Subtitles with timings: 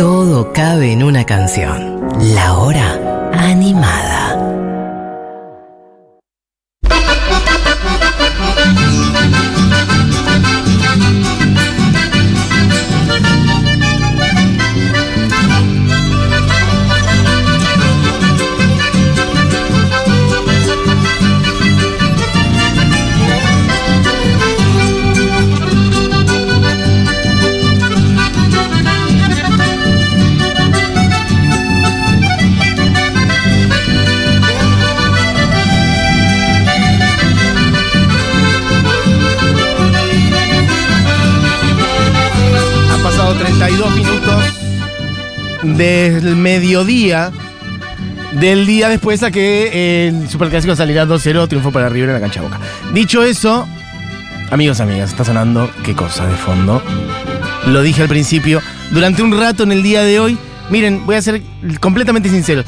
[0.00, 2.00] Todo cabe en una canción.
[2.34, 4.39] La hora animada.
[46.22, 47.32] Del mediodía
[48.32, 52.40] del día después a que el Superclásico salirá 2-0, triunfo para River en la cancha
[52.40, 52.58] Boca.
[52.92, 53.66] Dicho eso,
[54.50, 56.82] amigos, amigas, está sonando qué cosa de fondo.
[57.66, 60.38] Lo dije al principio, durante un rato en el día de hoy,
[60.70, 61.42] miren, voy a ser
[61.80, 62.64] completamente sincero.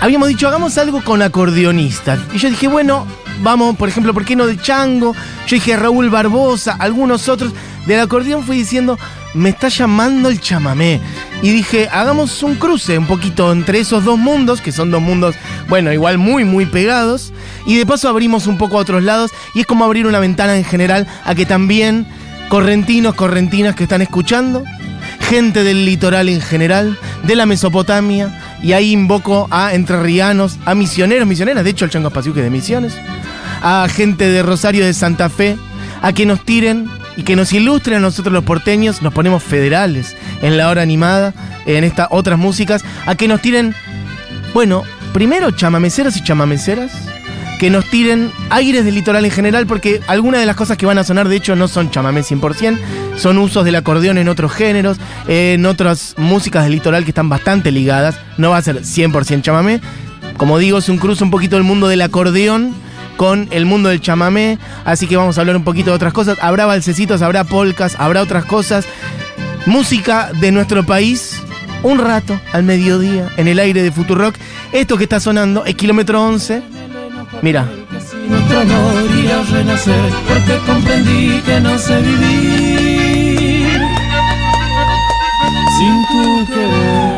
[0.00, 2.18] Habíamos dicho, hagamos algo con acordeonistas.
[2.34, 3.06] Y yo dije, bueno,
[3.42, 5.14] vamos, por ejemplo, ¿por qué no de Chango?
[5.46, 7.52] Yo dije Raúl Barbosa, algunos otros.
[7.86, 8.98] Del acordeón fui diciendo,
[9.34, 11.00] me está llamando el chamamé.
[11.42, 15.34] Y dije, hagamos un cruce un poquito entre esos dos mundos, que son dos mundos,
[15.68, 17.32] bueno, igual muy, muy pegados.
[17.66, 19.32] Y de paso abrimos un poco a otros lados.
[19.54, 22.06] Y es como abrir una ventana en general a que también
[22.48, 24.62] correntinos, correntinas que están escuchando,
[25.20, 31.26] gente del litoral en general, de la Mesopotamia, y ahí invoco a entrerrianos, a misioneros,
[31.26, 32.94] misioneras, de hecho el Chango Espacio que es de misiones,
[33.62, 35.56] a gente de Rosario de Santa Fe,
[36.02, 40.16] a que nos tiren y que nos ilustren a nosotros los porteños, nos ponemos federales
[40.40, 41.34] en la hora animada,
[41.66, 43.74] en estas otras músicas, a que nos tiren,
[44.54, 44.82] bueno,
[45.12, 46.92] primero chamameceros y chamameceras,
[47.58, 50.98] que nos tiren aires del litoral en general, porque algunas de las cosas que van
[50.98, 52.76] a sonar, de hecho, no son chamamé 100%,
[53.16, 57.70] son usos del acordeón en otros géneros, en otras músicas del litoral que están bastante
[57.70, 59.80] ligadas, no va a ser 100% chamamé.
[60.36, 62.74] Como digo, es un cruce un poquito del mundo del acordeón
[63.22, 66.38] con el mundo del chamamé, así que vamos a hablar un poquito de otras cosas.
[66.42, 68.84] Habrá balsecitos, habrá polcas, habrá otras cosas.
[69.64, 71.40] Música de nuestro país,
[71.84, 74.34] un rato al mediodía, en el aire de Futurock.
[74.72, 76.64] Esto que está sonando es kilómetro 11.
[77.42, 77.68] Mira,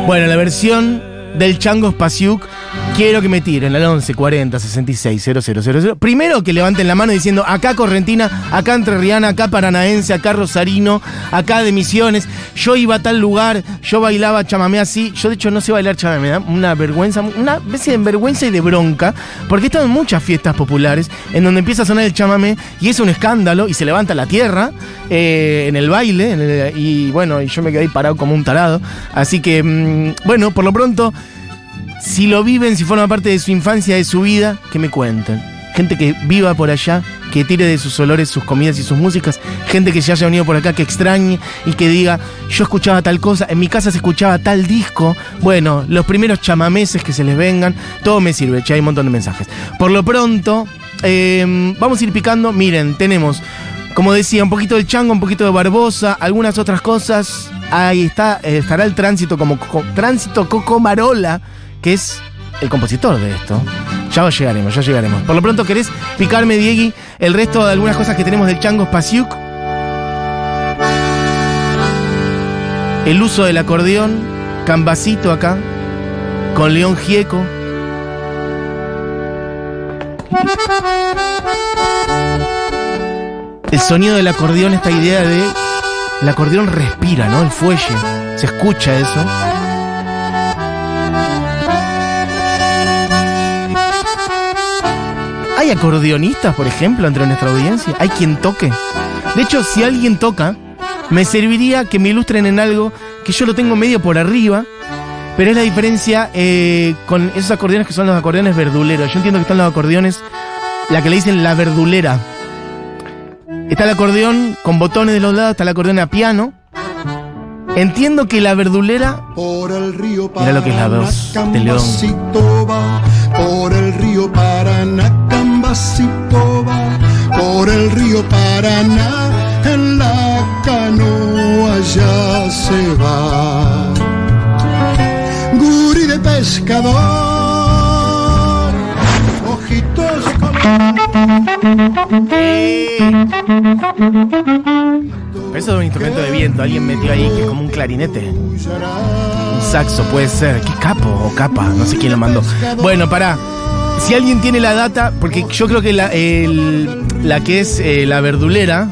[0.05, 1.01] bueno, la versión
[1.39, 2.45] del Chango Spasiuk.
[2.95, 5.97] Quiero que me tiren al 11 40 66 000.
[5.97, 11.61] Primero que levanten la mano diciendo acá Correntina, acá Entrerriana, acá Paranaense, acá Rosarino, acá
[11.61, 12.25] de Misiones.
[12.55, 15.11] Yo iba a tal lugar, yo bailaba chamamé así.
[15.11, 18.61] Yo de hecho no sé bailar chamamé, una vergüenza, una especie de vergüenza y de
[18.61, 19.13] bronca,
[19.49, 22.87] porque he estado en muchas fiestas populares en donde empieza a sonar el chamamé y
[22.87, 24.71] es un escándalo y se levanta la tierra
[25.09, 28.79] eh, en el baile y bueno, y yo me quedé ahí parado como un tarado.
[29.13, 31.13] Así que, mm, bueno, por lo pronto
[32.01, 35.41] si lo viven, si forma parte de su infancia, de su vida, que me cuenten.
[35.75, 39.41] Gente que viva por allá, que tire de sus olores, sus comidas y sus músicas.
[39.67, 42.17] Gente que se haya venido por acá, que extrañe y que diga,
[42.49, 45.17] yo escuchaba tal cosa, en mi casa se escuchaba tal disco.
[45.41, 49.05] Bueno, los primeros chamameses que se les vengan, todo me sirve, che, hay un montón
[49.07, 49.47] de mensajes.
[49.77, 50.65] Por lo pronto,
[51.03, 52.53] eh, vamos a ir picando.
[52.53, 53.41] Miren, tenemos,
[53.95, 57.49] como decía, un poquito de chango, un poquito de barbosa, algunas otras cosas.
[57.69, 61.41] Ahí está, eh, estará el tránsito como Co- tránsito Coco Marola,
[61.85, 62.19] que es
[62.61, 63.61] el compositor de esto.
[64.11, 65.21] Ya llegaremos, ya llegaremos.
[65.21, 65.87] Por lo pronto, ¿querés
[66.17, 69.31] picarme, Diegui, el resto de algunas cosas que tenemos del Chango Spasiuk?
[73.05, 74.17] El uso del acordeón,
[74.65, 75.57] Cambacito acá,
[76.55, 77.45] con León Gieco.
[83.69, 85.43] El sonido del acordeón, esta idea de.
[86.23, 87.43] El acordeón respira, ¿no?
[87.43, 87.83] El fuelle.
[88.37, 89.54] Se escucha eso.
[95.65, 97.95] ¿Hay acordeonistas, por ejemplo, entre nuestra audiencia?
[97.97, 98.71] ¿Hay quien toque?
[99.35, 100.55] De hecho, si alguien toca,
[101.09, 102.93] me serviría que me ilustren en algo
[103.23, 104.63] que yo lo tengo medio por arriba,
[105.35, 109.11] pero es la diferencia eh, con esos acordeones que son los acordeones verduleros.
[109.11, 110.21] Yo entiendo que están los acordeones,
[110.91, 112.19] la que le dicen la verdulera.
[113.67, 116.53] Está el acordeón con botones de los lados, está el acordeón a piano.
[117.75, 121.77] Entiendo que la verdulera Por el río Mira lo que es la voz de León.
[121.77, 123.01] Cambacito va.
[123.35, 125.24] Por el río Paraná,
[127.37, 129.29] Por el río Paraná,
[129.65, 133.93] en la canoa ya se va.
[135.53, 136.93] Guri de pescador,
[139.45, 140.23] ojitos
[145.55, 146.61] eso es un instrumento de viento.
[146.63, 148.29] Alguien metió ahí que es como un clarinete.
[148.29, 148.57] Un
[149.61, 150.61] saxo puede ser.
[150.61, 151.63] ¿Qué capo o capa?
[151.63, 152.41] No sé quién lo mandó.
[152.81, 153.37] Bueno, pará.
[153.99, 158.89] Si alguien tiene la data, porque yo creo que la, que es eh, la verdulera,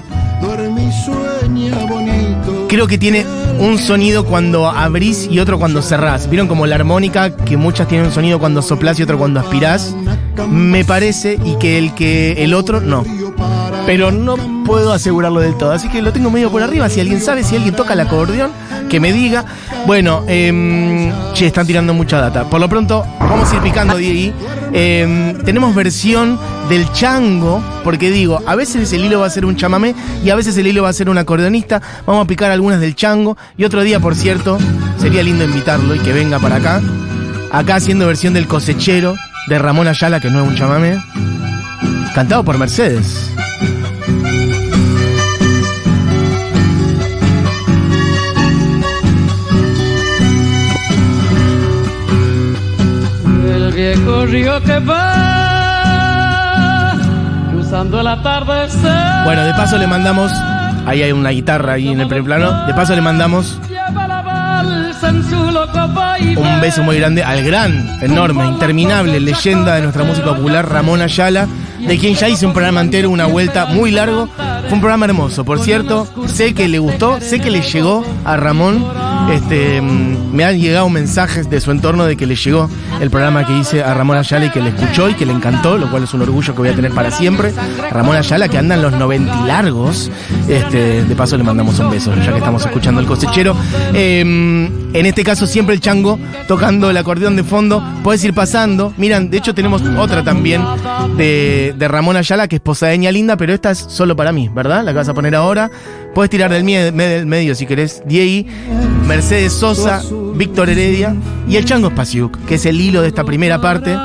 [2.67, 3.25] creo que tiene
[3.59, 6.29] un sonido cuando abrís y otro cuando cerrás.
[6.29, 9.95] ¿Vieron como la armónica, que muchas tienen un sonido cuando soplás y otro cuando aspirás?
[10.49, 13.05] Me parece, y que el que el otro no.
[13.85, 14.35] Pero no
[14.65, 15.71] puedo asegurarlo del todo.
[15.71, 16.89] Así que lo tengo medio por arriba.
[16.89, 18.51] Si alguien sabe, si alguien toca el acordeón,
[18.93, 19.43] que me diga.
[19.87, 22.47] Bueno, che, están tirando mucha data.
[22.47, 24.31] Por lo pronto, vamos a ir picando ahí.
[24.71, 26.37] Em, tenemos versión
[26.69, 30.35] del chango, porque digo, a veces el hilo va a ser un chamamé y a
[30.35, 31.81] veces el hilo va a ser un acordeonista.
[32.05, 33.35] Vamos a picar algunas del chango.
[33.57, 34.59] Y otro día, por cierto,
[34.99, 36.79] sería lindo invitarlo y que venga para acá.
[37.51, 39.15] Acá haciendo versión del cosechero
[39.47, 41.01] de Ramón Ayala, que no es un chamamé.
[42.13, 43.31] Cantado por Mercedes.
[53.75, 55.73] Viejo río que va
[57.51, 59.23] cruzando el atardecer.
[59.25, 60.31] Bueno, de paso le mandamos.
[60.85, 62.65] Ahí hay una guitarra ahí en el primer plano.
[62.67, 63.59] De paso le mandamos
[66.37, 71.47] un beso muy grande al gran, enorme, interminable leyenda de nuestra música popular, Ramón Ayala,
[71.79, 74.27] de quien ya hice un programa entero, una vuelta muy largo.
[74.27, 76.07] Fue un programa hermoso, por cierto.
[76.27, 78.85] Sé que le gustó, sé que le llegó a Ramón.
[79.31, 82.69] Este, mm, me han llegado mensajes de su entorno de que le llegó
[83.01, 85.77] el programa que hice a Ramón Ayala y que le escuchó y que le encantó,
[85.77, 87.53] lo cual es un orgullo que voy a tener para siempre.
[87.91, 90.11] Ramón Ayala, que anda en los 90 y largos.
[90.47, 93.55] Este, de paso le mandamos un beso, ya que estamos escuchando el cosechero.
[93.93, 97.83] Eh, en este caso, siempre el chango tocando el acordeón de fondo.
[98.03, 98.93] Puedes ir pasando.
[98.97, 100.61] Miran, de hecho, tenemos otra también
[101.17, 104.83] de, de Ramón Ayala, que es Posadeña Linda, pero esta es solo para mí, ¿verdad?
[104.83, 105.71] La que vas a poner ahora.
[106.13, 108.03] Puedes tirar del, medio si querés.
[108.05, 108.47] Diego,
[109.07, 110.01] Mercedes Sosa,
[110.35, 111.15] Víctor Heredia
[111.47, 113.97] y el chango Spasiuk, que es el hilo de esta primera parte.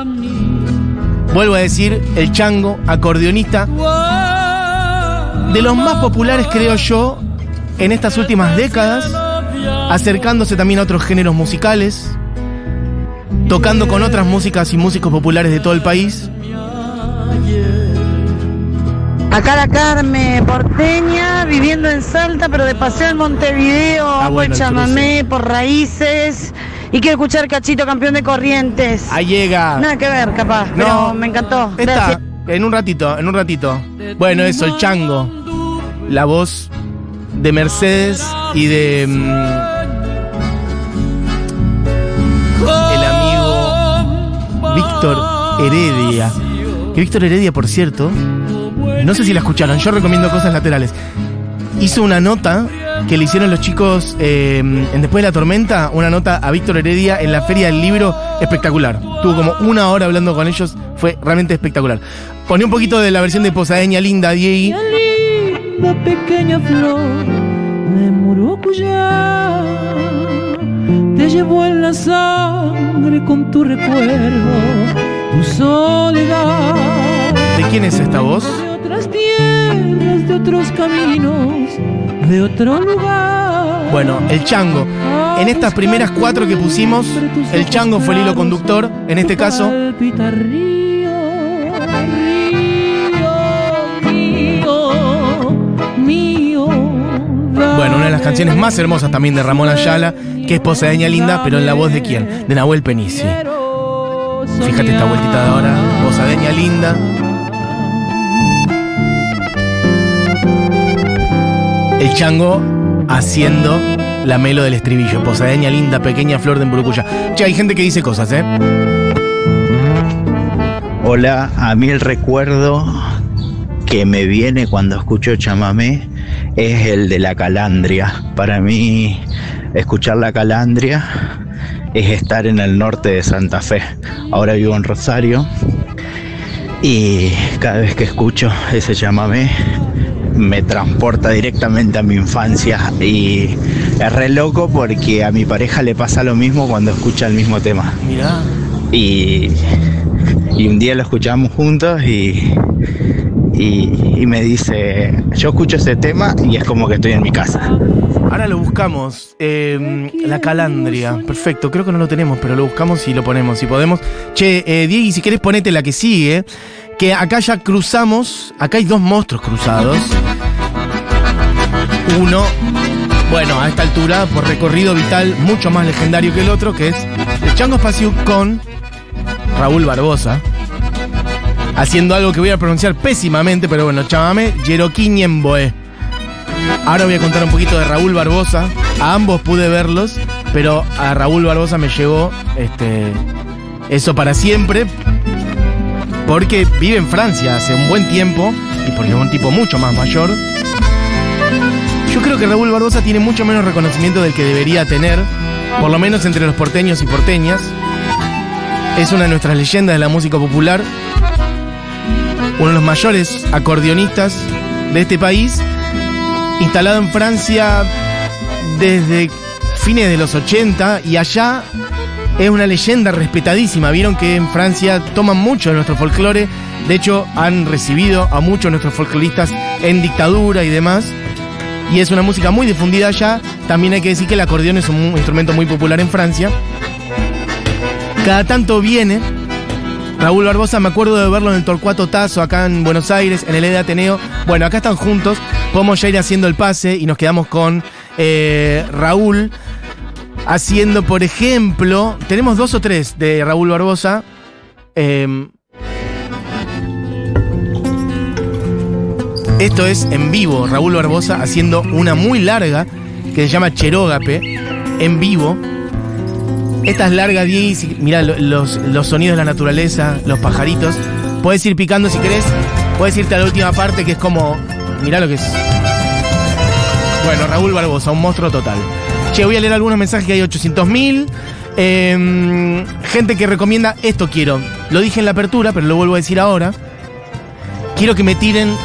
[1.33, 3.67] Vuelvo a decir, el chango, acordeonista,
[5.53, 7.19] de los más populares, creo yo,
[7.77, 9.11] en estas últimas décadas,
[9.89, 12.09] acercándose también a otros géneros musicales,
[13.47, 16.29] tocando con otras músicas y músicos populares de todo el país.
[19.31, 24.53] Acá la Carme, porteña, viviendo en Salta, pero de paseo en Montevideo, Ah, hago bueno,
[24.55, 26.51] el chamamé por raíces
[26.91, 29.07] y quiero escuchar Cachito, campeón de corrientes.
[29.11, 29.77] Ahí llega.
[29.79, 31.71] Nada que ver, capaz, pero me encantó.
[31.77, 32.19] Está, Gracias.
[32.47, 33.79] en un ratito, en un ratito.
[34.17, 35.29] Bueno, eso, el chango.
[36.09, 36.71] La voz
[37.35, 38.25] de Mercedes
[38.55, 39.07] y de.
[45.01, 46.29] Víctor Heredia.
[46.93, 50.93] Que Víctor Heredia, por cierto, no sé si la escucharon, yo recomiendo cosas laterales.
[51.79, 52.67] Hizo una nota
[53.07, 56.79] que le hicieron los chicos eh, en Después de la Tormenta, una nota a Víctor
[56.79, 58.99] Heredia en la Feria del Libro, espectacular.
[59.21, 62.01] Tuvo como una hora hablando con ellos, fue realmente espectacular.
[62.45, 64.77] Poné un poquito de la versión de Posadeña Linda, Diego.
[65.77, 66.99] linda pequeña flor
[67.95, 68.11] de
[71.29, 74.49] Llevo en la sangre con tu recuerdo,
[75.31, 76.75] tu soledad.
[77.55, 78.43] ¿De quién es esta voz?
[78.43, 81.69] De otras tierras, de otros caminos,
[82.27, 83.91] de otro lugar.
[83.91, 84.87] Bueno, el chango.
[85.39, 87.05] En estas primeras cuatro que pusimos,
[87.53, 88.89] el chango fue el hilo conductor.
[89.07, 89.71] En este caso,
[97.79, 100.13] bueno, una de las canciones más hermosas también de Ramón Ayala,
[100.45, 102.45] que es Posadeña Linda, pero en la voz de quién?
[102.45, 103.23] De Nahuel Penici.
[104.65, 106.93] Fíjate esta vueltita de ahora, Posadeña Linda.
[112.01, 112.61] El chango
[113.07, 113.79] haciendo
[114.25, 115.23] la melo del estribillo.
[115.23, 117.05] Posadeña linda, pequeña flor de Emburucuya.
[117.35, 118.43] Che, hay gente que dice cosas, ¿eh?
[121.05, 122.85] Hola, a mí el recuerdo
[123.85, 126.08] que me viene cuando escucho chamamé
[126.59, 128.13] es el de la calandria.
[128.35, 129.21] Para mí,
[129.73, 131.05] escuchar la calandria
[131.93, 133.81] es estar en el norte de Santa Fe.
[134.31, 135.47] Ahora vivo en Rosario
[136.81, 139.49] y cada vez que escucho ese chamamé
[140.35, 143.55] me transporta directamente a mi infancia y
[143.99, 147.61] es re loco porque a mi pareja le pasa lo mismo cuando escucha el mismo
[147.61, 147.93] tema.
[148.05, 148.41] Mirá.
[148.91, 149.51] Y,
[150.57, 152.53] y un día lo escuchamos juntos y,
[153.59, 157.59] y, me dice, yo escucho ese tema y es como que estoy en mi casa.
[158.31, 159.35] Ahora lo buscamos.
[159.37, 161.19] eh, la calandria.
[161.27, 163.99] Perfecto, creo que no lo tenemos, pero lo buscamos y lo ponemos si podemos.
[164.33, 166.45] Che, eh, si querés ponete la que sigue.
[166.97, 168.53] Que acá ya cruzamos.
[168.59, 169.97] Acá hay dos monstruos cruzados.
[172.17, 172.43] uno,
[173.29, 176.95] bueno, a esta altura, por recorrido vital mucho más legendario que el otro, que es
[177.43, 178.61] el Chango Espacio con
[179.59, 180.39] Raúl Barbosa.
[181.79, 185.73] Haciendo algo que voy a pronunciar pésimamente, pero bueno, chamame, Yeroquiñemboe.
[186.85, 188.67] Ahora voy a contar un poquito de Raúl Barbosa.
[188.99, 190.19] A ambos pude verlos,
[190.51, 193.13] pero a Raúl Barbosa me llegó este,
[193.87, 194.87] eso para siempre.
[196.27, 198.53] Porque vive en Francia hace un buen tiempo
[198.85, 200.29] y porque es un tipo mucho más mayor.
[202.13, 205.17] Yo creo que Raúl Barbosa tiene mucho menos reconocimiento del que debería tener,
[205.79, 207.61] por lo menos entre los porteños y porteñas.
[208.97, 210.83] Es una de nuestras leyendas de la música popular,
[212.59, 214.37] uno de los mayores acordeonistas
[214.93, 215.59] de este país,
[216.59, 217.83] instalado en Francia
[218.79, 219.31] desde
[219.77, 221.63] fines de los 80 y allá
[222.37, 223.91] es una leyenda respetadísima.
[223.91, 226.47] Vieron que en Francia toman mucho de nuestro folclore,
[226.87, 229.51] de hecho han recibido a muchos de nuestros folcloristas
[229.81, 231.05] en dictadura y demás.
[231.93, 233.41] Y es una música muy difundida allá.
[233.67, 236.51] También hay que decir que el acordeón es un instrumento muy popular en Francia.
[238.25, 239.19] Cada tanto viene
[240.19, 243.55] Raúl Barbosa, me acuerdo de verlo en el Torcuato Tazo acá en Buenos Aires, en
[243.55, 244.19] el E de Ateneo.
[244.45, 245.37] Bueno, acá están juntos,
[245.71, 247.81] podemos ya ir haciendo el pase y nos quedamos con
[248.17, 249.49] eh, Raúl
[250.45, 254.25] haciendo, por ejemplo, tenemos dos o tres de Raúl Barbosa.
[254.95, 255.47] Eh,
[259.59, 262.85] esto es en vivo, Raúl Barbosa haciendo una muy larga
[263.33, 264.59] que se llama Cherógape,
[264.99, 265.57] en vivo.
[266.83, 270.95] Estas largas, Diez, mirá lo- los, los sonidos de la naturaleza, los pajaritos.
[271.43, 272.43] Puedes ir picando si querés.
[272.97, 274.57] Puedes irte a la última parte que es como.
[275.03, 275.41] Mirá lo que es.
[277.25, 278.77] Bueno, Raúl Barbosa, un monstruo total.
[279.33, 281.25] Che, voy a leer algunos mensajes que hay 800.000.
[281.77, 284.59] Eh, gente que recomienda esto quiero.
[284.89, 286.73] Lo dije en la apertura, pero lo vuelvo a decir ahora.
[287.95, 288.75] Quiero que me tiren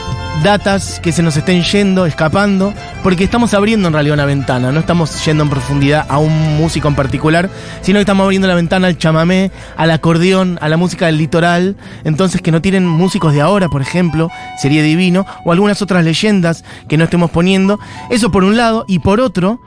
[0.42, 4.80] datas que se nos estén yendo, escapando, porque estamos abriendo en realidad una ventana, no
[4.80, 7.48] estamos yendo en profundidad a un músico en particular,
[7.80, 11.76] sino que estamos abriendo la ventana al chamamé, al acordeón, a la música del litoral,
[12.04, 14.28] entonces que no tienen músicos de ahora, por ejemplo,
[14.60, 17.78] sería divino, o algunas otras leyendas que no estemos poniendo,
[18.10, 19.60] eso por un lado, y por otro,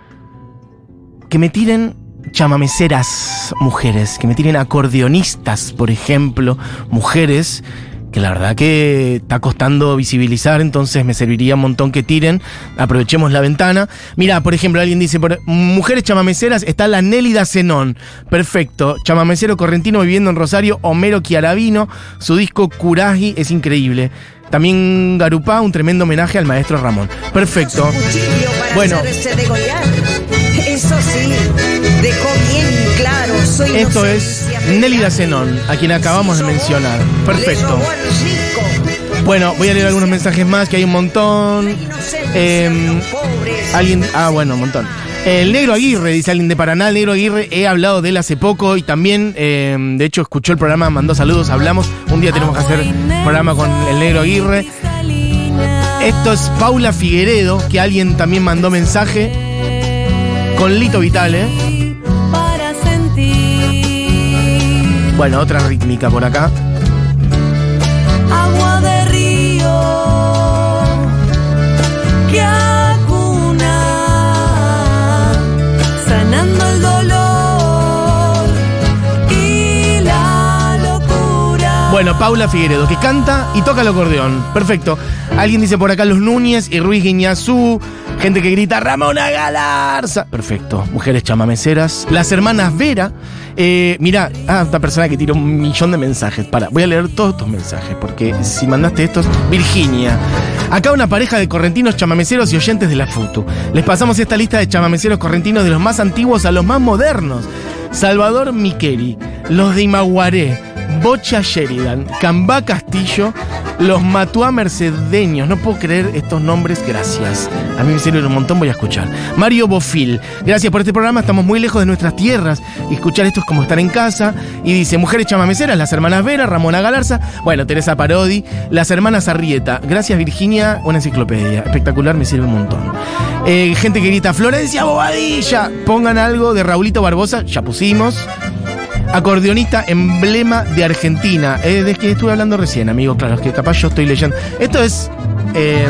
[1.30, 1.96] que me tiren
[2.32, 6.58] chamameceras mujeres, que me tiren acordeonistas, por ejemplo,
[6.90, 7.64] mujeres,
[8.12, 12.42] que la verdad que está costando visibilizar, entonces me serviría un montón que tiren,
[12.78, 13.90] aprovechemos la ventana.
[14.16, 17.98] Mira, por ejemplo, alguien dice, por, mujeres chamameceras, está la Nélida Zenón,
[18.30, 24.12] perfecto, chamamecero correntino viviendo en Rosario, Homero Chiaravino, su disco Curaji es increíble.
[24.50, 27.10] También Garupá, un tremendo homenaje al maestro Ramón.
[27.34, 27.92] Perfecto.
[28.76, 29.02] Bueno.
[29.36, 29.84] degollar.
[30.66, 31.34] Eso sí,
[32.02, 35.10] dejó bien claro, soy Esto es Nélida.
[35.10, 37.00] Zenón, a quien acabamos de mencionar.
[37.26, 37.80] Perfecto.
[39.26, 41.76] Bueno, voy a leer algunos mensajes más, que hay un montón.
[42.34, 43.02] Eh,
[43.74, 44.06] alguien.
[44.14, 44.88] Ah, bueno, un montón.
[45.26, 46.88] El negro Aguirre, dice alguien de Paraná.
[46.88, 50.54] El negro Aguirre, he hablado de él hace poco y también, eh, de hecho, escuchó
[50.54, 51.90] el programa, mandó saludos, hablamos.
[52.10, 52.80] Un día tenemos que hacer
[53.24, 54.66] programa con el negro Aguirre.
[56.02, 59.32] Esto es Paula Figueredo, que alguien también mandó mensaje.
[60.58, 61.67] Con Lito Vitale.
[65.18, 66.52] Bueno, otra rítmica por acá.
[68.32, 69.82] agua de río
[72.30, 73.74] que acuna
[76.08, 78.48] sanando el dolor
[79.32, 84.46] y la locura Bueno, Paula Figueredo, que canta y toca el acordeón.
[84.54, 85.00] Perfecto.
[85.36, 87.82] Alguien dice por acá Los Núñez y Ruiz Guiñazú.
[88.20, 90.26] Gente que grita Ramona Galarza.
[90.26, 90.84] Perfecto.
[90.92, 92.08] Mujeres chamameceras.
[92.10, 93.12] Las hermanas Vera.
[93.56, 96.46] Eh, mira, ah, esta persona que tira un millón de mensajes.
[96.46, 100.18] Para, voy a leer todos estos mensajes, porque si mandaste estos, Virginia.
[100.72, 103.46] Acá una pareja de correntinos chamameceros y oyentes de la FUTU.
[103.74, 107.46] Les pasamos esta lista de chamameceros correntinos de los más antiguos a los más modernos.
[107.92, 109.18] Salvador Miqueri,
[109.50, 110.60] los de Imaguaré,
[111.08, 113.34] Bocha Sheridan, Cambá Castillo,
[113.80, 115.48] los Matuá Mercedeños.
[115.48, 117.50] No puedo creer estos nombres, gracias.
[117.80, 119.10] A mí me sirven un montón, voy a escuchar.
[119.38, 122.62] Mario Bofil, gracias por este programa, estamos muy lejos de nuestras tierras
[122.92, 124.34] escuchar esto es como estar en casa.
[124.66, 129.80] Y dice, mujeres chamameceras, las hermanas Vera, Ramona Galarza, bueno, Teresa Parodi, las hermanas Arrieta.
[129.88, 131.60] Gracias Virginia, una enciclopedia.
[131.62, 132.82] Espectacular, me sirve un montón.
[133.46, 138.28] Eh, gente que grita, Florencia Bobadilla, pongan algo de Raulito Barbosa, ya pusimos.
[139.14, 141.60] Acordeonista emblema de Argentina.
[141.64, 143.18] Es de que estuve hablando recién, amigo.
[143.18, 144.36] Claro, es que capaz yo estoy leyendo.
[144.60, 145.10] Esto es
[145.54, 145.88] eh,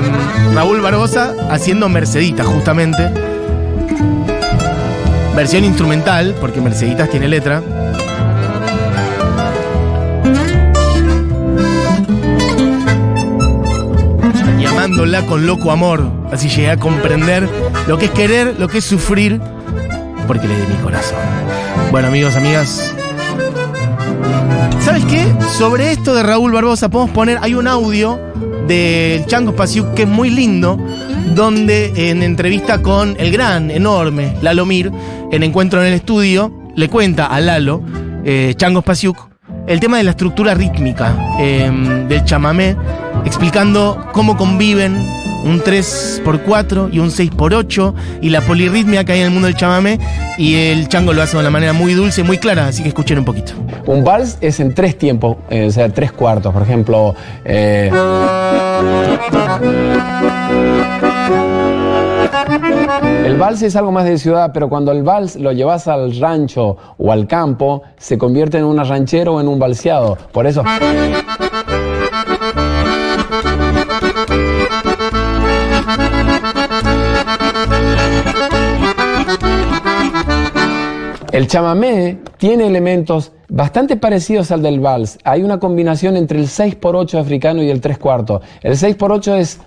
[0.53, 3.09] Raúl Barbosa haciendo Merceditas, justamente.
[5.35, 7.61] Versión instrumental, porque Merceditas tiene letra.
[14.87, 16.09] amándola con loco amor.
[16.31, 17.49] Así llegué a comprender
[17.87, 19.41] lo que es querer, lo que es sufrir,
[20.27, 21.17] porque le di mi corazón.
[21.91, 22.93] Bueno, amigos, amigas.
[24.79, 25.25] ¿Sabes qué?
[25.57, 28.19] Sobre esto de Raúl Barbosa podemos poner, hay un audio
[28.67, 30.77] del Chango Spasiuk que es muy lindo,
[31.35, 34.91] donde en entrevista con el gran, enorme Lalo Mir,
[35.31, 37.81] en Encuentro en el Estudio, le cuenta a Lalo,
[38.23, 39.29] eh, Chango Spasiuk,
[39.67, 41.69] el tema de la estructura rítmica eh,
[42.07, 42.75] del chamamé,
[43.25, 44.95] explicando cómo conviven
[45.47, 49.99] un 3x4 y un 6x8 y la polirritmia que hay en el mundo del chamamé
[50.37, 53.19] y el chango lo hace de una manera muy dulce, muy clara, así que escuchen
[53.19, 53.53] un poquito.
[53.85, 56.53] Un vals es en tres tiempos, eh, o sea, tres cuartos.
[56.53, 57.89] Por ejemplo, eh,
[63.25, 66.77] el vals es algo más de ciudad, pero cuando el vals lo llevas al rancho
[66.97, 70.17] o al campo, se convierte en una ranchero o en un balseado.
[70.31, 70.63] Por eso.
[81.37, 85.19] El chamamé tiene elementos bastante parecidos al del vals.
[85.23, 88.41] Hay una combinación entre el 6x8 africano y el 3 cuartos.
[88.63, 89.61] El 6x8 es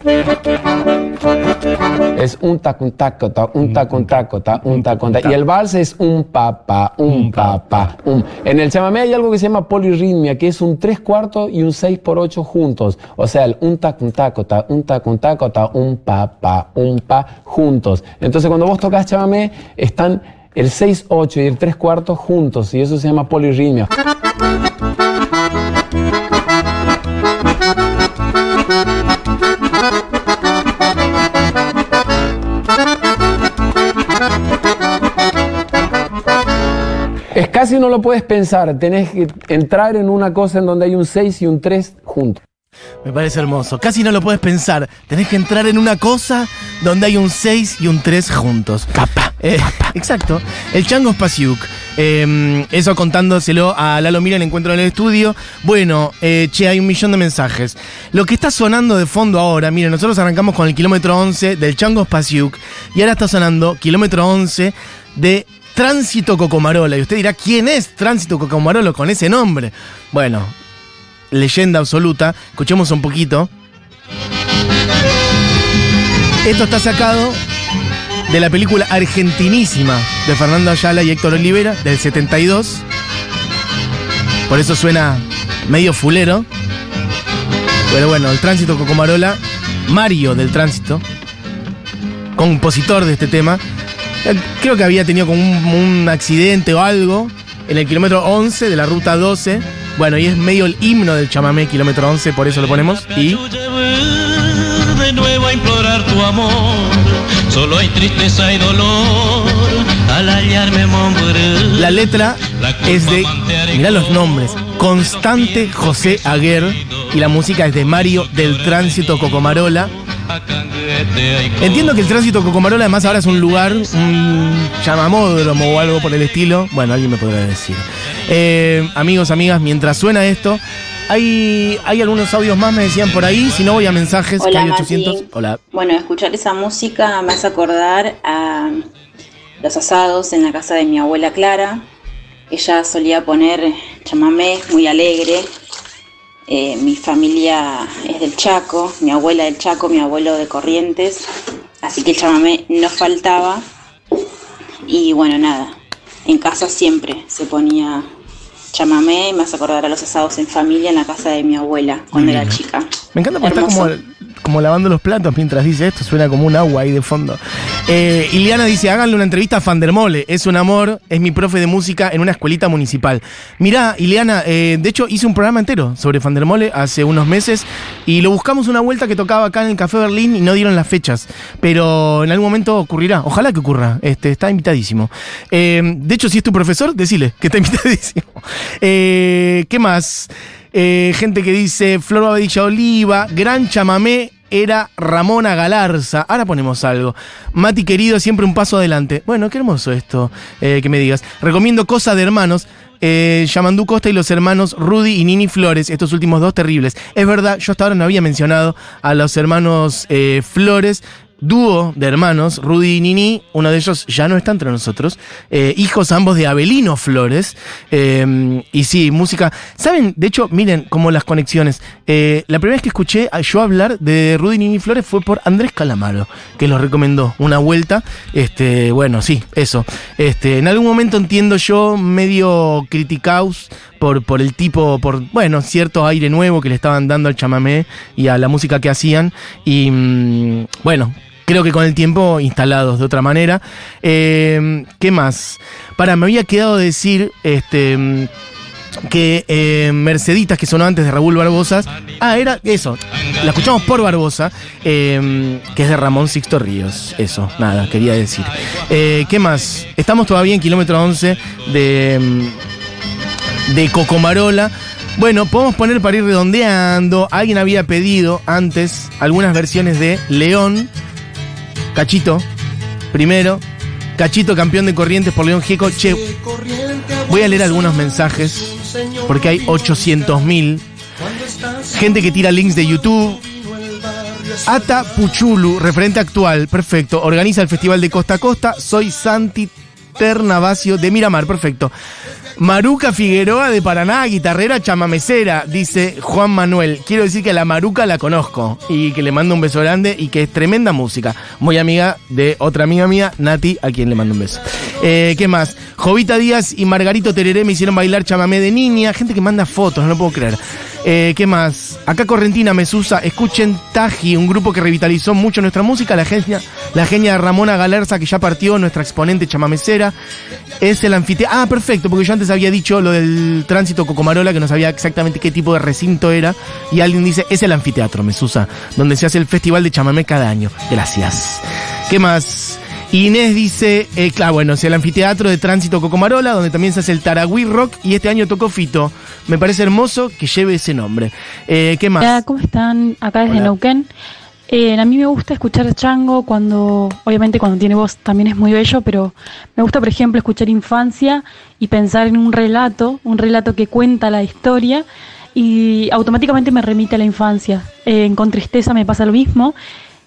[2.21, 5.25] es un tac un taco ta un tac un taco ta un tac un tac.
[5.31, 8.25] y el vals es un pa pa un pa pa un.
[8.45, 11.63] En el chamamé hay algo que se llama polirritmia que es un 3 cuartos y
[11.63, 15.07] un 6 por 8 juntos, o sea, el un tac un taco ta un tac
[15.07, 18.03] un taco ta un pa pa un pa juntos.
[18.21, 20.21] Entonces cuando vos tocas chamamé están
[20.55, 23.89] el 6 8 y el 3 cuartos juntos y eso se llama polirritmia.
[37.35, 40.95] Es casi no lo puedes pensar, tenés que entrar en una cosa en donde hay
[40.95, 42.50] un 6 y un 3 juntos.
[43.05, 43.79] Me parece hermoso.
[43.79, 44.89] Casi no lo puedes pensar.
[45.09, 46.47] Tenés que entrar en una cosa
[46.83, 48.87] donde hay un 6 y un 3 juntos.
[48.93, 49.33] Papá.
[49.95, 50.41] Exacto.
[50.73, 51.59] El Chango Spasiuk.
[51.97, 55.35] Eh, eso contándoselo a Lalo Mira en el encuentro en el estudio.
[55.63, 57.77] Bueno, eh, che, hay un millón de mensajes.
[58.13, 61.77] Lo que está sonando de fondo ahora, miren, nosotros arrancamos con el kilómetro 11 del
[61.77, 62.57] Chango Spasiuk
[62.95, 64.75] y ahora está sonando kilómetro 11
[65.17, 66.99] de Tránsito Cocomarola.
[66.99, 69.73] Y usted dirá, ¿quién es Tránsito Cocomarola con ese nombre?
[70.13, 70.47] Bueno,
[71.31, 72.35] leyenda absoluta.
[72.51, 73.49] Escuchemos un poquito.
[76.47, 77.33] Esto está sacado
[78.33, 82.79] de la película argentinísima de Fernando Ayala y Héctor Olivera del 72.
[84.49, 85.17] Por eso suena
[85.69, 86.45] medio fulero.
[87.93, 89.37] Pero bueno, el tránsito Cocomarola,
[89.89, 91.01] Mario del tránsito,
[92.37, 93.59] compositor de este tema,
[94.25, 97.29] eh, creo que había tenido como un, un accidente o algo
[97.69, 99.61] en el kilómetro 11 de la ruta 12.
[100.01, 103.07] Bueno, y es medio el himno del chamamé, kilómetro 11, por eso lo ponemos.
[103.19, 106.51] Y de nuevo a implorar tu amor.
[107.51, 109.47] Solo hay tristeza y dolor
[110.11, 111.77] al hallarme morir.
[111.79, 112.35] la letra
[112.89, 113.27] es de,
[113.77, 116.75] mirá los nombres, Constante José Aguer
[117.13, 119.91] y la música es de Mario del Tránsito Cocomarola.
[121.61, 126.15] Entiendo que el Tránsito Cocomarola además ahora es un lugar, un llamamódromo o algo por
[126.15, 126.71] el estilo.
[126.73, 127.77] Bueno, alguien me podrá decir.
[128.33, 130.57] Eh, amigos, amigas, mientras suena esto,
[131.09, 133.51] hay, hay algunos audios más, me decían por ahí.
[133.51, 134.83] Si no, voy a mensajes, que Hola, hay Mati.
[134.83, 135.25] 800.
[135.33, 135.59] Hola.
[135.73, 138.71] Bueno, escuchar esa música me hace acordar a
[139.61, 141.83] los asados en la casa de mi abuela Clara.
[142.53, 145.41] Ella solía poner chamamé muy alegre.
[146.47, 151.27] Eh, mi familia es del Chaco, mi abuela del Chaco, mi abuelo de Corrientes.
[151.81, 153.61] Así que el chamamé no faltaba.
[154.87, 155.77] Y bueno, nada,
[156.27, 158.05] en casa siempre se ponía
[158.73, 159.33] chamamé.
[159.33, 162.33] Me hace acordar a los asados en familia en la casa de mi abuela cuando
[162.33, 162.85] era chica.
[163.15, 163.89] Me encanta porque está como.
[164.43, 167.39] Como lavando los platos mientras dice esto, suena como un agua ahí de fondo.
[167.89, 168.29] Eh,
[168.67, 172.21] dice, háganle una entrevista a Fandermole, es un amor, es mi profe de música en
[172.21, 173.23] una escuelita municipal.
[173.59, 177.65] Mirá, Iliana, eh, de hecho hice un programa entero sobre Fandermole hace unos meses
[178.07, 180.77] y lo buscamos una vuelta que tocaba acá en el Café Berlín y no dieron
[180.77, 181.29] las fechas,
[181.61, 185.11] pero en algún momento ocurrirá, ojalá que ocurra, este, está invitadísimo.
[185.51, 188.25] Eh, de hecho, si es tu profesor, decile que está invitadísimo.
[188.81, 190.29] Eh, ¿Qué más?
[190.73, 196.23] Eh, gente que dice Flor Babadilla Oliva, Gran Chamamé era Ramona Galarza.
[196.23, 197.15] Ahora ponemos algo.
[197.53, 199.23] Mati querido, siempre un paso adelante.
[199.27, 200.31] Bueno, qué hermoso esto
[200.61, 201.23] eh, que me digas.
[201.41, 202.67] Recomiendo Cosa de Hermanos.
[203.03, 206.97] Eh, Yamandú Costa y los hermanos Rudy y Nini Flores, estos últimos dos terribles.
[207.15, 211.03] Es verdad, yo hasta ahora no había mencionado a los hermanos eh, Flores.
[211.41, 215.19] Dúo de hermanos, Rudy y Nini, uno de ellos ya no está entre nosotros,
[215.51, 217.57] eh, hijos ambos de Abelino Flores,
[217.91, 220.15] eh, y sí, música, ¿saben?
[220.17, 221.81] De hecho, miren como las conexiones,
[222.13, 225.21] Eh, la primera vez que escuché a yo hablar de Rudy y Nini Flores fue
[225.21, 226.27] por Andrés Calamaro,
[226.59, 229.85] que los recomendó una vuelta, este, bueno, sí, eso,
[230.19, 233.69] este, en algún momento entiendo yo medio criticaus
[234.01, 237.87] por, por el tipo, por, bueno, cierto aire nuevo que le estaban dando al chamamé
[238.17, 239.33] y a la música que hacían.
[239.65, 241.15] Y mm, bueno,
[241.51, 243.61] creo que con el tiempo instalados de otra manera.
[244.03, 245.59] Eh, ¿Qué más?
[245.97, 248.29] Para, me había quedado decir, este.
[249.09, 251.83] Que eh, Merceditas, que sonó antes de Raúl Barbosa.
[252.21, 252.99] Ah, era eso.
[253.45, 254.53] La escuchamos por Barbosa,
[254.85, 257.15] eh, que es de Ramón Sixto Ríos.
[257.17, 258.45] Eso, nada, quería decir.
[258.89, 259.87] ¿Qué más?
[259.97, 261.37] Estamos todavía en kilómetro 11
[261.73, 262.51] de.
[263.75, 264.71] de Cocomarola.
[265.17, 267.29] Bueno, podemos poner para ir redondeando.
[267.31, 270.89] Alguien había pedido antes algunas versiones de León.
[271.95, 272.39] Cachito,
[273.13, 273.61] primero.
[274.17, 275.91] Cachito, campeón de corrientes por León Gieco.
[275.91, 276.15] Che,
[277.29, 278.75] voy a leer algunos mensajes
[279.27, 280.79] porque hay 800.000.
[281.99, 283.41] Gente que tira links de YouTube.
[284.67, 287.23] Ata Puchulu, referente actual, perfecto.
[287.23, 288.75] Organiza el Festival de Costa a Costa.
[288.79, 289.69] Soy Santi
[290.19, 291.91] Ternavasio de Miramar, perfecto.
[292.59, 297.01] Maruca Figueroa de Paraná, guitarrera chamamecera, dice Juan Manuel.
[297.07, 300.15] Quiero decir que a la Maruca la conozco y que le mando un beso grande
[300.19, 301.35] y que es tremenda música.
[301.59, 304.61] Muy amiga de otra amiga mía, Nati, a quien le mando un beso.
[305.03, 305.77] Eh, ¿Qué más?
[305.97, 309.13] Jovita Díaz y Margarito Tereré me hicieron bailar chamamé de niña.
[309.13, 310.59] Gente que manda fotos, no lo puedo creer.
[311.05, 311.99] Eh, ¿Qué más?
[312.05, 316.61] Acá Correntina Mesusa, escuchen Taji, un grupo que revitalizó mucho nuestra música, la genia,
[316.95, 320.13] la genia Ramona Galerza, que ya partió, nuestra exponente chamamecera.
[320.81, 321.59] Es el anfiteatro.
[321.59, 325.39] Ah, perfecto, porque yo antes había dicho lo del tránsito Cocomarola, que no sabía exactamente
[325.39, 326.55] qué tipo de recinto era.
[326.93, 330.51] Y alguien dice, es el anfiteatro, Mesusa, donde se hace el festival de chamamé cada
[330.51, 330.71] año.
[330.91, 331.61] Gracias.
[332.11, 332.79] ¿Qué más?
[333.13, 337.11] Inés dice, eh, claro, bueno, es el anfiteatro de tránsito Cocomarola, donde también se hace
[337.11, 339.11] el Taragüí Rock, y este año tocó Fito.
[339.49, 341.33] Me parece hermoso que lleve ese nombre.
[341.67, 342.23] Eh, ¿Qué más?
[342.23, 343.17] Hola, ¿cómo están?
[343.21, 343.65] Acá desde Hola.
[343.65, 344.07] Neuquén.
[344.69, 348.73] Eh, a mí me gusta escuchar Chango cuando, obviamente cuando tiene voz también es muy
[348.73, 349.35] bello, pero
[349.75, 351.43] me gusta, por ejemplo, escuchar Infancia
[351.81, 355.05] y pensar en un relato, un relato que cuenta la historia
[355.53, 357.83] y automáticamente me remite a la infancia.
[358.07, 359.75] Eh, con Tristeza me pasa lo mismo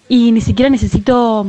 [0.06, 1.46] y ni siquiera necesito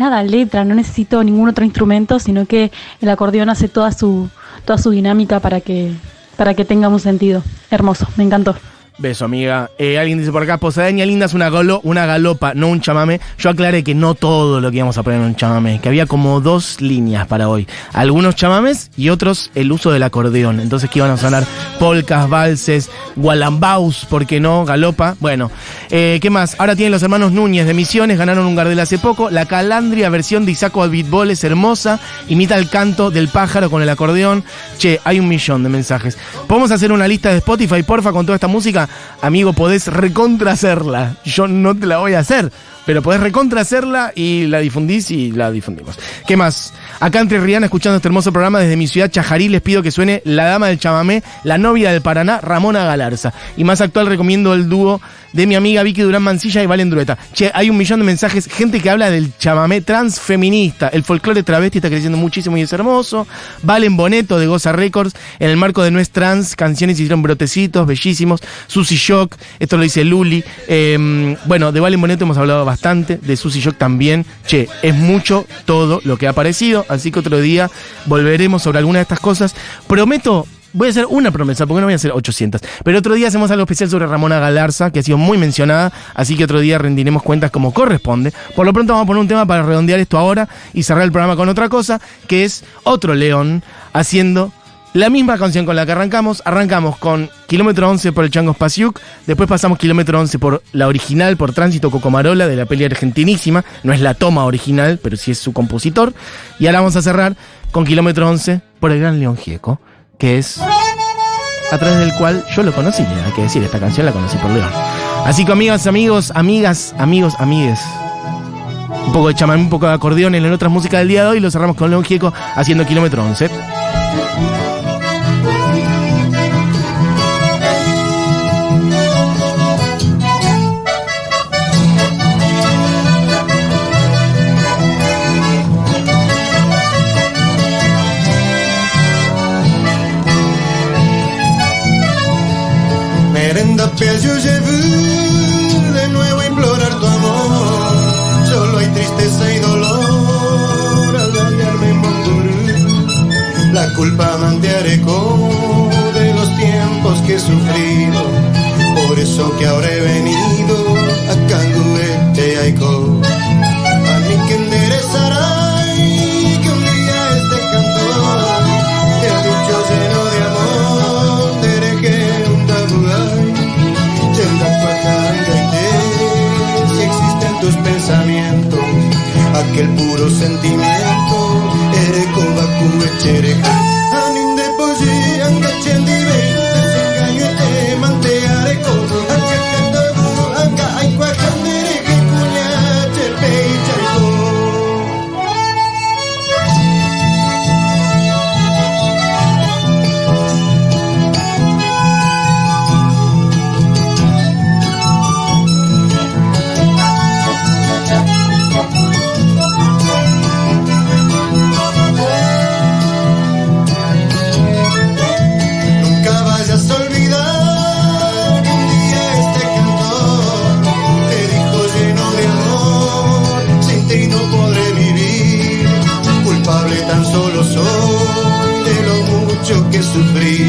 [0.00, 4.28] nada, letra, no necesito ningún otro instrumento, sino que el acordeón hace toda su,
[4.64, 5.92] toda su dinámica para que,
[6.36, 7.42] para que tenga un sentido.
[7.70, 8.56] Hermoso, me encantó.
[9.00, 9.70] Beso, amiga.
[9.78, 13.18] Eh, alguien dice por acá, Posadeña linda es una, galo- una galopa, no un chamamé.
[13.38, 16.04] Yo aclaré que no todo lo que íbamos a poner en un chamamé, que había
[16.04, 17.66] como dos líneas para hoy.
[17.94, 20.60] Algunos chamames y otros el uso del acordeón.
[20.60, 21.44] Entonces que iban a sonar
[21.78, 24.66] polcas, valses, gualambaus, ¿por qué no?
[24.66, 25.16] Galopa.
[25.18, 25.50] Bueno,
[25.88, 26.56] eh, ¿qué más?
[26.58, 29.30] Ahora tienen los hermanos Núñez de Misiones, ganaron un Gardel hace poco.
[29.30, 33.88] La Calandria versión de Isaco Beatball es hermosa, imita el canto del pájaro con el
[33.88, 34.44] acordeón.
[34.76, 36.18] Che, hay un millón de mensajes.
[36.46, 38.88] ¿Podemos hacer una lista de Spotify, porfa, con toda esta música?
[39.22, 41.16] Amigo, podés recontra hacerla.
[41.24, 42.50] Yo no te la voy a hacer,
[42.86, 45.98] pero podés recontra hacerla y la difundís y la difundimos.
[46.26, 46.72] ¿Qué más?
[47.00, 50.22] Acá entre Rihanna escuchando este hermoso programa desde mi ciudad Chajarí les pido que suene
[50.24, 53.32] La Dama del Chamamé, la novia del Paraná, Ramona Galarza.
[53.56, 55.00] Y más actual recomiendo el dúo
[55.32, 57.18] de mi amiga Vicky Durán Mancilla y Valen Drueta.
[57.32, 60.88] Che, hay un millón de mensajes, gente que habla del chamamé transfeminista.
[60.88, 63.26] El folclore travesti está creciendo muchísimo y es hermoso.
[63.62, 68.40] Valen Boneto de Goza Records, en el marco de No Trans, canciones hicieron brotecitos, bellísimos.
[68.66, 70.42] Susy Shock, esto lo dice Luli.
[70.66, 74.24] Eh, bueno, de Valen Boneto hemos hablado bastante, de Susy Shock también.
[74.46, 77.70] Che, es mucho todo lo que ha aparecido, así que otro día
[78.06, 79.54] volveremos sobre alguna de estas cosas.
[79.86, 82.60] Prometo Voy a hacer una promesa, porque no voy a hacer 800.
[82.84, 86.36] Pero otro día hacemos algo especial sobre Ramona Galarza, que ha sido muy mencionada, así
[86.36, 88.32] que otro día rendiremos cuentas como corresponde.
[88.54, 91.10] Por lo pronto vamos a poner un tema para redondear esto ahora y cerrar el
[91.10, 94.52] programa con otra cosa, que es otro león haciendo
[94.92, 96.40] la misma canción con la que arrancamos.
[96.44, 101.36] Arrancamos con Kilómetro 11 por el Chango Spasiuk, después pasamos Kilómetro 11 por la original,
[101.36, 103.64] por Tránsito Cocomarola, de la peli argentinísima.
[103.82, 106.14] No es la toma original, pero sí es su compositor.
[106.60, 107.34] Y ahora vamos a cerrar
[107.72, 109.80] con Kilómetro 11 por el Gran León Gieco
[110.20, 110.60] que es
[111.72, 114.50] a través del cual yo lo conocí, hay que decir, esta canción la conocí por
[114.50, 114.70] León.
[115.24, 117.80] Así que amigas, amigos, amigas, amigos, amigues.
[119.06, 121.40] Un poco de chamamé, un poco de acordeón en otras músicas del día de hoy,
[121.40, 123.50] lo cerramos con León Gieco haciendo kilómetro 11.
[144.00, 144.34] piel yo
[145.92, 148.46] de nuevo a implorar tu amor.
[148.48, 154.29] Solo hay tristeza y dolor al hallarme en La culpa
[180.34, 180.79] sentimientos
[230.12, 230.59] sufrir.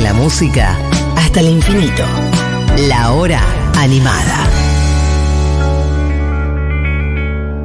[0.00, 0.78] la música
[1.16, 2.04] hasta el infinito.
[2.88, 3.40] La hora
[3.78, 4.35] animada.